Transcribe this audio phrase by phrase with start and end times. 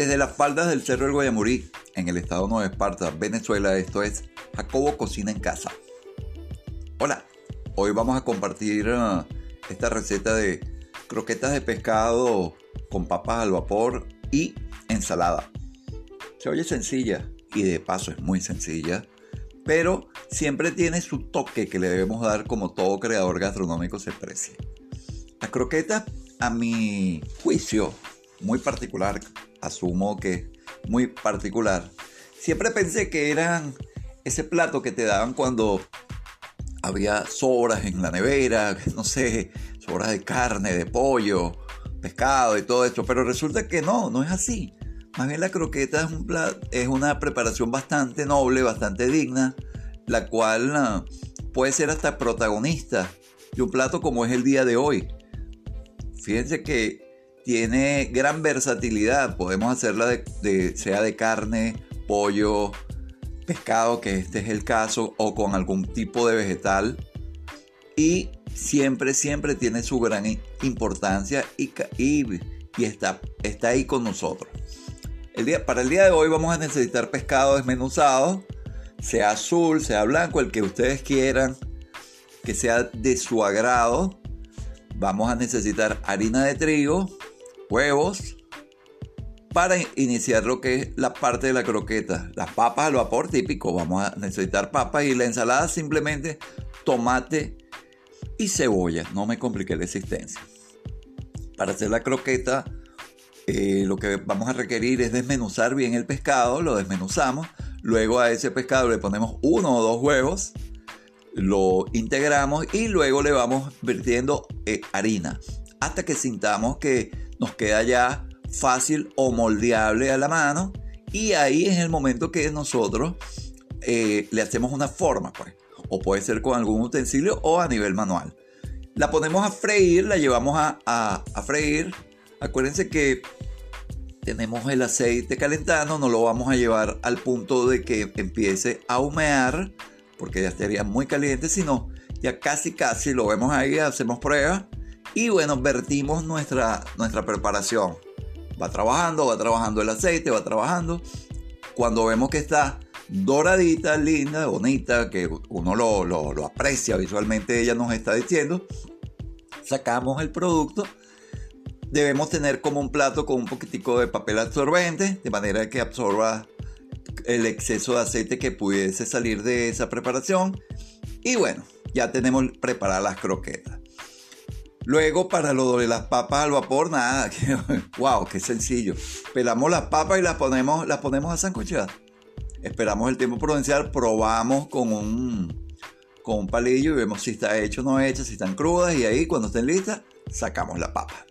[0.00, 4.24] Desde las faldas del Cerro del Guayamurí, en el estado Nueva Esparta, Venezuela, esto es
[4.56, 5.70] Jacobo Cocina en Casa.
[6.98, 7.26] Hola,
[7.74, 9.26] hoy vamos a compartir uh,
[9.68, 10.60] esta receta de
[11.06, 12.54] croquetas de pescado
[12.90, 14.54] con papas al vapor y
[14.88, 15.50] ensalada.
[16.38, 19.04] Se oye sencilla y de paso es muy sencilla,
[19.66, 24.56] pero siempre tiene su toque que le debemos dar como todo creador gastronómico se precie.
[25.42, 26.04] Las croquetas,
[26.38, 27.92] a mi juicio
[28.40, 29.20] muy particular,
[29.62, 30.52] asumo que
[30.88, 31.90] muy particular.
[32.38, 33.74] Siempre pensé que eran
[34.24, 35.80] ese plato que te daban cuando
[36.82, 41.52] había sobras en la nevera, no sé, sobras de carne, de pollo,
[42.00, 44.74] pescado y todo esto, pero resulta que no, no es así.
[45.18, 46.26] Más bien la croqueta es, un
[46.70, 49.54] es una preparación bastante noble, bastante digna,
[50.06, 51.04] la cual ah,
[51.52, 53.10] puede ser hasta protagonista
[53.54, 55.08] de un plato como es el día de hoy.
[56.22, 57.09] Fíjense que
[57.44, 59.36] tiene gran versatilidad.
[59.36, 62.72] Podemos hacerla de, sea de carne, pollo,
[63.46, 66.96] pescado, que este es el caso, o con algún tipo de vegetal.
[67.96, 70.24] Y siempre, siempre tiene su gran
[70.62, 74.50] importancia y, y, está, está ahí con nosotros.
[75.34, 78.44] El día, para el día de hoy vamos a necesitar pescado desmenuzado,
[79.00, 81.56] sea azul, sea blanco, el que ustedes quieran,
[82.44, 84.20] que sea de su agrado.
[84.96, 87.08] Vamos a necesitar harina de trigo,
[87.70, 88.36] huevos
[89.52, 92.30] para iniciar lo que es la parte de la croqueta.
[92.34, 96.38] Las papas al vapor típico, vamos a necesitar papas y la ensalada simplemente
[96.84, 97.56] tomate
[98.38, 99.04] y cebolla.
[99.14, 100.40] No me compliqué la existencia.
[101.56, 102.64] Para hacer la croqueta,
[103.46, 107.48] eh, lo que vamos a requerir es desmenuzar bien el pescado, lo desmenuzamos.
[107.82, 110.52] Luego a ese pescado le ponemos uno o dos huevos,
[111.34, 115.40] lo integramos y luego le vamos vertiendo eh, harina
[115.80, 120.72] hasta que sintamos que nos queda ya fácil o moldeable a la mano
[121.10, 123.14] y ahí es el momento que nosotros
[123.80, 125.54] eh, le hacemos una forma, pues.
[125.88, 128.36] O puede ser con algún utensilio o a nivel manual.
[128.94, 131.92] La ponemos a freír, la llevamos a, a freír.
[132.38, 133.22] Acuérdense que
[134.22, 139.00] tenemos el aceite calentando, no lo vamos a llevar al punto de que empiece a
[139.00, 139.72] humear,
[140.18, 141.88] porque ya estaría muy caliente, sino
[142.20, 144.64] ya casi casi lo vemos ahí, hacemos pruebas
[145.14, 147.96] y bueno, vertimos nuestra, nuestra preparación.
[148.60, 151.00] Va trabajando, va trabajando el aceite, va trabajando.
[151.74, 152.78] Cuando vemos que está
[153.08, 158.66] doradita, linda, bonita, que uno lo, lo, aprecia visualmente, ella nos está diciendo,
[159.64, 160.84] sacamos el producto.
[161.88, 166.46] Debemos tener como un plato con un poquitico de papel absorbente, de manera que absorba
[167.24, 170.56] el exceso de aceite que pudiese salir de esa preparación.
[171.22, 173.79] Y bueno, ya tenemos preparadas las croquetas.
[174.90, 177.30] Luego, para lo de las papas al vapor, nada.
[177.98, 178.96] wow, qué sencillo.
[179.32, 181.88] Pelamos las papas y las ponemos, las ponemos a sancochar.
[182.60, 185.76] Esperamos el tiempo prudencial, probamos con un,
[186.24, 188.96] con un palillo y vemos si está hecho o no hecho, si están crudas.
[188.96, 191.24] Y ahí, cuando estén listas, sacamos la papa.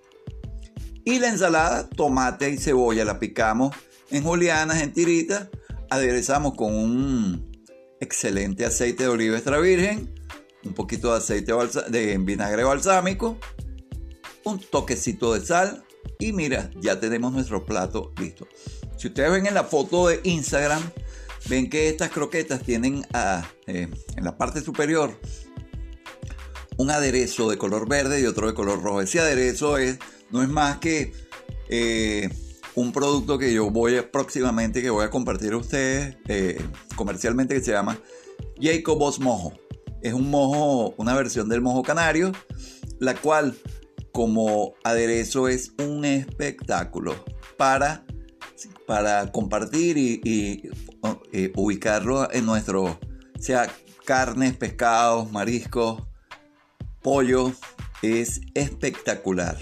[1.03, 3.75] Y la ensalada, tomate y cebolla, la picamos
[4.09, 5.50] en julianas, en tiritas.
[5.90, 7.66] Aderezamos con un
[8.00, 10.18] excelente aceite de oliva extra virgen
[10.64, 11.53] un poquito de aceite
[11.90, 13.38] de vinagre balsámico,
[14.44, 15.84] un toquecito de sal
[16.20, 18.47] y mira, ya tenemos nuestro plato listo.
[18.98, 20.81] Si ustedes ven en la foto de Instagram,
[21.48, 25.18] ven que estas croquetas tienen ah, eh, en la parte superior
[26.78, 29.02] un aderezo de color verde y otro de color rojo.
[29.02, 30.00] Ese aderezo es,
[30.31, 31.14] no es más que
[31.69, 32.30] eh,
[32.75, 36.62] un producto que yo voy próximamente, que voy a compartir a ustedes eh,
[36.96, 38.00] comercialmente, que se llama
[38.62, 39.53] Jacobos Mojo
[40.02, 42.32] es un mojo, una versión del mojo canario,
[43.00, 43.56] la cual
[44.12, 47.16] como aderezo es un espectáculo
[47.58, 48.04] para,
[48.88, 50.70] para compartir y,
[51.32, 53.00] eh, ubicarlo en nuestro,
[53.40, 53.72] sea
[54.06, 56.04] carnes, pescados, mariscos,
[57.02, 57.54] pollo,
[58.02, 59.57] es espectacular.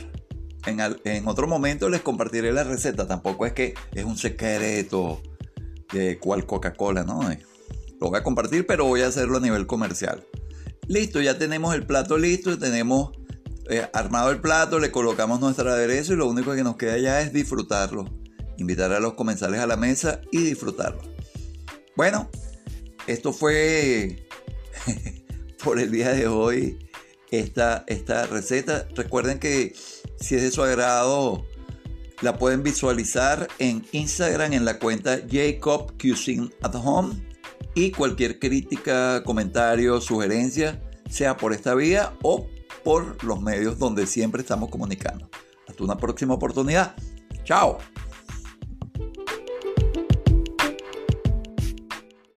[0.65, 5.21] En, en, otro momento les compartiré la receta, tampoco es que es un secreto
[5.93, 7.21] de cual Coca-Cola, ¿no?
[7.99, 10.25] Lo voy a compartir, pero voy a hacerlo a nivel comercial.
[10.87, 13.11] Listo, ya tenemos el plato listo, tenemos
[13.69, 17.21] eh, armado el plato, le colocamos nuestro aderezo y lo único que nos queda ya
[17.21, 18.05] es disfrutarlo.
[18.57, 21.01] Invitar a los comensales a la mesa y disfrutarlo.
[21.95, 22.29] Bueno,
[23.07, 24.27] esto fue
[25.63, 26.77] por el día de hoy
[27.31, 28.87] esta, esta receta.
[28.95, 29.73] Recuerden que
[30.19, 31.45] si es de su agrado,
[32.21, 35.93] la pueden visualizar en Instagram en la cuenta Jacob
[36.61, 37.27] at Home
[37.77, 40.81] y cualquier crítica, comentario, sugerencia,
[41.11, 42.47] sea por esta vía o
[42.83, 45.29] por los medios donde siempre estamos comunicando.
[45.67, 46.95] Hasta una próxima oportunidad.
[47.43, 47.77] Chao.